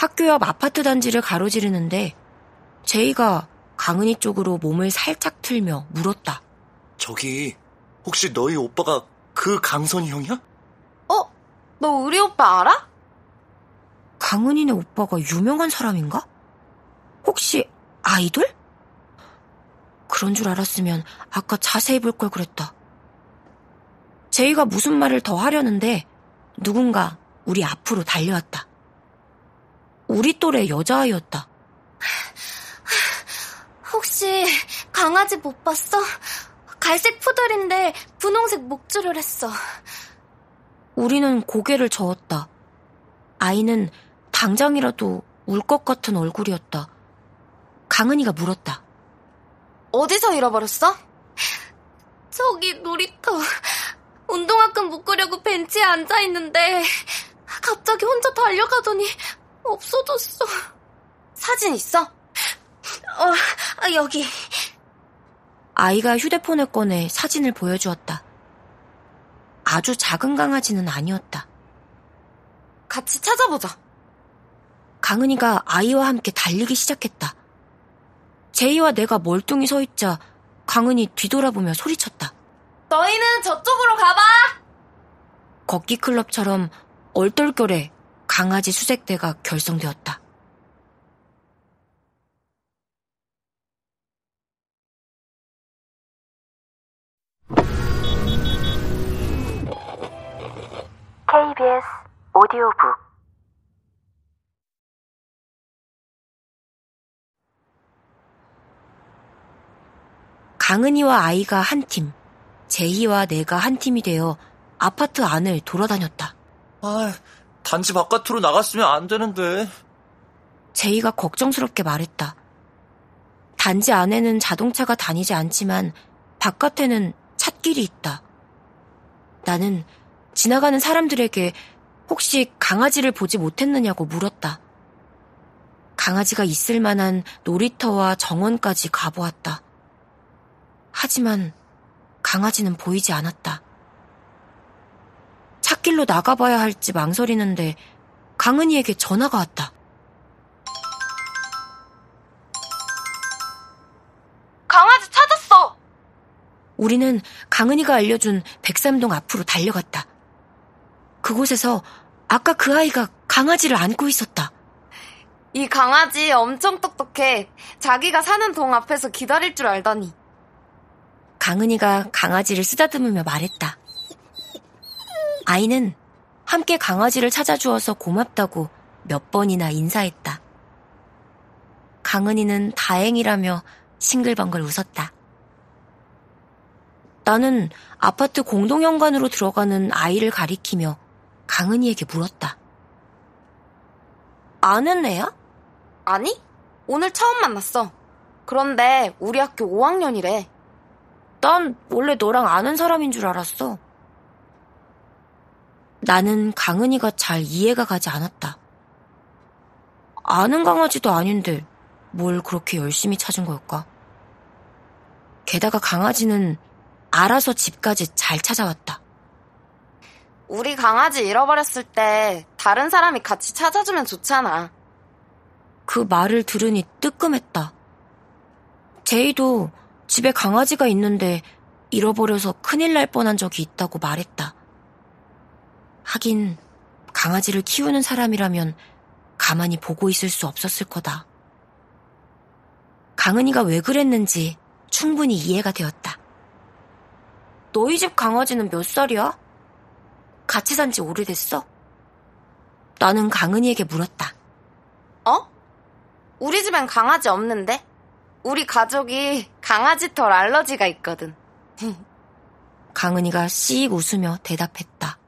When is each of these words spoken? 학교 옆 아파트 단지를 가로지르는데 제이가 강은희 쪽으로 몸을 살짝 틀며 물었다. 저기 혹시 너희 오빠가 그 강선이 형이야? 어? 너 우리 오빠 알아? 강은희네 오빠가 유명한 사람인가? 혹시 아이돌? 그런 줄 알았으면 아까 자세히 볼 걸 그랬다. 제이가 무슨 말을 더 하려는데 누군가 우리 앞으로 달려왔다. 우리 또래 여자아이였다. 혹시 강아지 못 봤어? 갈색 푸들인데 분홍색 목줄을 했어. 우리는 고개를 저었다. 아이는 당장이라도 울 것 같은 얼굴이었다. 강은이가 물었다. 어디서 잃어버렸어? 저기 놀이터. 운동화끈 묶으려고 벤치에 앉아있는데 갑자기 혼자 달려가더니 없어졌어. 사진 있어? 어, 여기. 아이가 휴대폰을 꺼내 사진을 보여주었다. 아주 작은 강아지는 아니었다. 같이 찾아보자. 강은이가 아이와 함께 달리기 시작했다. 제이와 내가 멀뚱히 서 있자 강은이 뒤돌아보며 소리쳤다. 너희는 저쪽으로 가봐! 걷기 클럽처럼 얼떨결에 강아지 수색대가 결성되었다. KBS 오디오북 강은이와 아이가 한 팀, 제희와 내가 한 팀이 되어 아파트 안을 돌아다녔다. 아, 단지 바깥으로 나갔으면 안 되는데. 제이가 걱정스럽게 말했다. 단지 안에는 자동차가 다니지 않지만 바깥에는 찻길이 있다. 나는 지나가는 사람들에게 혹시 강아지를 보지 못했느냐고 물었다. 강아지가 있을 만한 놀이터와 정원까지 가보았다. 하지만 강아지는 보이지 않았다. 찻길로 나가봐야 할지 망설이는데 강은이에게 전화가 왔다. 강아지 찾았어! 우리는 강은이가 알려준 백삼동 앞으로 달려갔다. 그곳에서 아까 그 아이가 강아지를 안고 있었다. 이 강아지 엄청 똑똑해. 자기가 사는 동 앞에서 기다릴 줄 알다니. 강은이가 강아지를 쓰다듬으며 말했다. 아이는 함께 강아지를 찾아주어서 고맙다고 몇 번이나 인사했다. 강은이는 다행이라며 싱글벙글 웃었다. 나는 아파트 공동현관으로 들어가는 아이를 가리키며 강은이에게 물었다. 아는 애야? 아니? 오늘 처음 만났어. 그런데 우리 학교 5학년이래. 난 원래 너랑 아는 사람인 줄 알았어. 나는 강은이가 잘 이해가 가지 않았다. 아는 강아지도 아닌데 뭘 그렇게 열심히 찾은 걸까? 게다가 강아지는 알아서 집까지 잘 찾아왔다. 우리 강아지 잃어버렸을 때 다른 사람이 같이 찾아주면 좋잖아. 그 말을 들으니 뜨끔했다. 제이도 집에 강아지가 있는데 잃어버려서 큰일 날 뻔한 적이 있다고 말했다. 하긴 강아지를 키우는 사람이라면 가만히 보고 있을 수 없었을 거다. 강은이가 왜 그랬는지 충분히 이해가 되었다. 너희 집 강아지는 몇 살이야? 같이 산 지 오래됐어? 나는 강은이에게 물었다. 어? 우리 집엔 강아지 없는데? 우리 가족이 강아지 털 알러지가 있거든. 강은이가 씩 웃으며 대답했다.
학교 0.00 0.26
옆 0.26 0.42
아파트 0.42 0.82
단지를 0.82 1.20
가로지르는데 1.20 2.14
제이가 2.86 3.48
강은희 3.76 4.14
쪽으로 4.16 4.56
몸을 4.56 4.90
살짝 4.90 5.42
틀며 5.42 5.84
물었다. 5.90 6.40
저기 6.96 7.54
혹시 8.06 8.32
너희 8.32 8.56
오빠가 8.56 9.04
그 9.34 9.60
강선이 9.60 10.08
형이야? 10.08 10.40
어? 11.08 11.30
너 11.80 11.88
우리 11.90 12.18
오빠 12.18 12.60
알아? 12.62 12.88
강은희네 14.18 14.72
오빠가 14.72 15.18
유명한 15.20 15.68
사람인가? 15.68 16.26
혹시 17.26 17.68
아이돌? 18.02 18.46
그런 20.08 20.32
줄 20.32 20.48
알았으면 20.48 21.04
아까 21.30 21.58
자세히 21.58 22.00
볼 22.00 22.12
걸 22.12 22.30
그랬다. 22.30 22.72
제이가 24.30 24.64
무슨 24.64 24.98
말을 24.98 25.20
더 25.20 25.36
하려는데 25.36 26.06
누군가 26.56 27.18
우리 27.44 27.62
앞으로 27.66 28.02
달려왔다. 28.02 28.66
우리 30.10 30.36
또래 30.40 30.68
여자아이였다. 30.68 31.46
혹시 33.92 34.44
강아지 34.90 35.36
못 35.36 35.62
봤어? 35.62 35.98
갈색 36.80 37.20
푸들인데 37.20 37.94
분홍색 38.18 38.62
목줄을 38.62 39.16
했어. 39.16 39.48
우리는 40.96 41.42
고개를 41.42 41.88
저었다. 41.88 42.48
아이는 43.38 43.88
당장이라도 44.32 45.22
울 45.46 45.60
것 45.60 45.84
같은 45.84 46.16
얼굴이었다. 46.16 46.88
강은이가 47.88 48.32
물었다. 48.32 48.82
어디서 49.92 50.34
잃어버렸어? 50.34 50.96
저기 52.30 52.74
놀이터. 52.74 53.38
운동화끈 54.26 54.86
묶으려고 54.88 55.40
벤치에 55.42 55.82
앉아있는데 55.84 56.82
갑자기 57.46 58.04
혼자 58.04 58.32
달려가더니 58.34 59.04
없어졌어. 59.64 60.44
사진 61.34 61.74
있어? 61.74 62.02
어, 62.02 63.92
여기. 63.94 64.24
아이가 65.74 66.18
휴대폰을 66.18 66.66
꺼내 66.66 67.08
사진을 67.08 67.52
보여주었다. 67.52 68.22
아주 69.64 69.96
작은 69.96 70.34
강아지는 70.34 70.88
아니었다. 70.88 71.46
같이 72.88 73.20
찾아보자. 73.20 73.78
강은이가 75.00 75.62
아이와 75.64 76.06
함께 76.06 76.30
달리기 76.32 76.74
시작했다. 76.74 77.34
제이와 78.52 78.92
내가 78.92 79.18
멀뚱히 79.18 79.66
서 79.66 79.80
있자 79.80 80.18
강은이 80.66 81.08
뒤돌아보며 81.14 81.72
소리쳤다. 81.74 82.34
너희는 82.88 83.42
저쪽으로 83.42 83.96
가봐! 83.96 84.20
걷기 85.66 85.96
클럽처럼 85.96 86.68
얼떨결에 87.14 87.92
강아지 88.40 88.72
수색대가 88.72 89.34
결성되었다. 89.42 90.18
KBS 101.28 101.86
오디오북 102.32 102.96
강은이와 110.56 111.24
아이가 111.26 111.60
한 111.60 111.82
팀, 111.82 112.14
제희와 112.68 113.26
내가 113.26 113.58
한 113.58 113.76
팀이 113.76 114.00
되어 114.00 114.38
아파트 114.78 115.22
안을 115.22 115.60
돌아다녔다. 115.60 116.34
아, 116.80 117.12
단지 117.62 117.92
바깥으로 117.92 118.40
나갔으면 118.40 118.86
안 118.86 119.06
되는데. 119.06 119.68
제이가 120.72 121.12
걱정스럽게 121.12 121.82
말했다. 121.82 122.36
단지 123.56 123.92
안에는 123.92 124.38
자동차가 124.38 124.94
다니지 124.94 125.34
않지만 125.34 125.92
바깥에는 126.38 127.12
찻길이 127.36 127.82
있다. 127.82 128.22
나는 129.44 129.84
지나가는 130.34 130.78
사람들에게 130.78 131.52
혹시 132.08 132.52
강아지를 132.58 133.12
보지 133.12 133.38
못했느냐고 133.38 134.04
물었다. 134.04 134.60
강아지가 135.96 136.44
있을 136.44 136.80
만한 136.80 137.22
놀이터와 137.44 138.14
정원까지 138.14 138.88
가보았다. 138.90 139.62
하지만 140.92 141.52
강아지는 142.22 142.76
보이지 142.76 143.12
않았다. 143.12 143.59
찻길로 146.00 146.04
나가봐야 146.06 146.58
할지 146.58 146.92
망설이는데 146.92 147.76
강은이에게 148.38 148.94
전화가 148.94 149.38
왔다. 149.38 149.72
강아지 154.66 155.10
찾았어! 155.10 155.76
우리는 156.76 157.20
강은이가 157.50 157.94
알려준 157.94 158.42
백삼동 158.62 159.12
앞으로 159.12 159.44
달려갔다. 159.44 160.06
그곳에서 161.20 161.82
아까 162.28 162.54
그 162.54 162.76
아이가 162.76 163.08
강아지를 163.28 163.76
안고 163.76 164.08
있었다. 164.08 164.52
이 165.52 165.68
강아지 165.68 166.32
엄청 166.32 166.80
똑똑해. 166.80 167.50
자기가 167.80 168.22
사는 168.22 168.52
동 168.52 168.72
앞에서 168.72 169.08
기다릴 169.08 169.54
줄 169.54 169.66
알다니. 169.66 170.12
강은이가 171.38 172.10
강아지를 172.12 172.64
쓰다듬으며 172.64 173.24
말했다. 173.24 173.79
아이는 175.50 175.94
함께 176.44 176.76
강아지를 176.76 177.28
찾아주어서 177.28 177.94
고맙다고 177.94 178.68
몇 179.02 179.32
번이나 179.32 179.70
인사했다. 179.70 180.40
강은이는 182.04 182.70
다행이라며 182.76 183.64
싱글벙글 183.98 184.62
웃었다. 184.62 185.12
나는 187.24 187.68
아파트 187.98 188.44
공동현관으로 188.44 189.28
들어가는 189.28 189.90
아이를 189.92 190.30
가리키며 190.30 190.96
강은이에게 191.48 192.06
물었다. 192.12 192.56
아는 194.60 195.04
애야? 195.04 195.34
아니? 196.04 196.40
오늘 196.86 197.10
처음 197.10 197.40
만났어. 197.40 197.90
그런데 198.46 199.16
우리 199.18 199.40
학교 199.40 199.66
5학년이래. 199.66 200.46
난 201.40 201.74
원래 201.90 202.14
너랑 202.14 202.46
아는 202.46 202.76
사람인 202.76 203.10
줄 203.10 203.26
알았어. 203.26 203.89
나는 206.00 206.52
강은이가 206.52 207.12
잘 207.12 207.42
이해가 207.42 207.84
가지 207.84 208.08
않았다. 208.08 208.58
아는 210.22 210.64
강아지도 210.64 211.10
아닌데 211.10 211.64
뭘 212.10 212.40
그렇게 212.40 212.78
열심히 212.78 213.16
찾은 213.16 213.44
걸까? 213.44 213.86
게다가 215.44 215.78
강아지는 215.78 216.56
알아서 217.10 217.52
집까지 217.52 218.14
잘 218.14 218.38
찾아왔다. 218.38 219.00
우리 220.48 220.74
강아지 220.74 221.26
잃어버렸을 221.26 221.84
때 221.84 222.46
다른 222.56 222.90
사람이 222.90 223.20
같이 223.20 223.54
찾아주면 223.54 224.04
좋잖아. 224.04 224.70
그 225.84 226.06
말을 226.08 226.44
들으니 226.44 226.84
뜨끔했다. 227.00 227.72
제이도 229.04 229.70
집에 230.06 230.32
강아지가 230.32 230.86
있는데 230.88 231.42
잃어버려서 231.90 232.54
큰일 232.62 232.94
날 232.94 233.06
뻔한 233.06 233.36
적이 233.36 233.62
있다고 233.62 233.98
말했다. 233.98 234.54
하긴 236.10 236.58
강아지를 237.12 237.62
키우는 237.62 238.02
사람이라면 238.02 238.74
가만히 239.38 239.76
보고 239.76 240.08
있을 240.08 240.28
수 240.28 240.48
없었을 240.48 240.86
거다. 240.88 241.24
강은이가 243.14 243.62
왜 243.62 243.80
그랬는지 243.80 244.56
충분히 244.90 245.36
이해가 245.36 245.70
되었다. 245.70 246.18
너희 247.72 247.96
집 247.96 248.16
강아지는 248.16 248.70
몇 248.70 248.84
살이야? 248.84 249.38
같이 250.48 250.74
산 250.74 250.90
지 250.90 251.00
오래됐어? 251.00 251.64
나는 252.98 253.30
강은이에게 253.30 253.84
물었다. 253.84 254.34
어? 255.26 255.48
우리 256.40 256.64
집엔 256.64 256.88
강아지 256.88 257.28
없는데? 257.28 257.84
우리 258.42 258.66
가족이 258.66 259.48
강아지 259.60 260.12
털 260.12 260.32
알러지가 260.32 260.88
있거든. 260.88 261.36
강은이가 262.94 263.46
씩 263.46 263.92
웃으며 263.92 264.38
대답했다. 264.42 265.19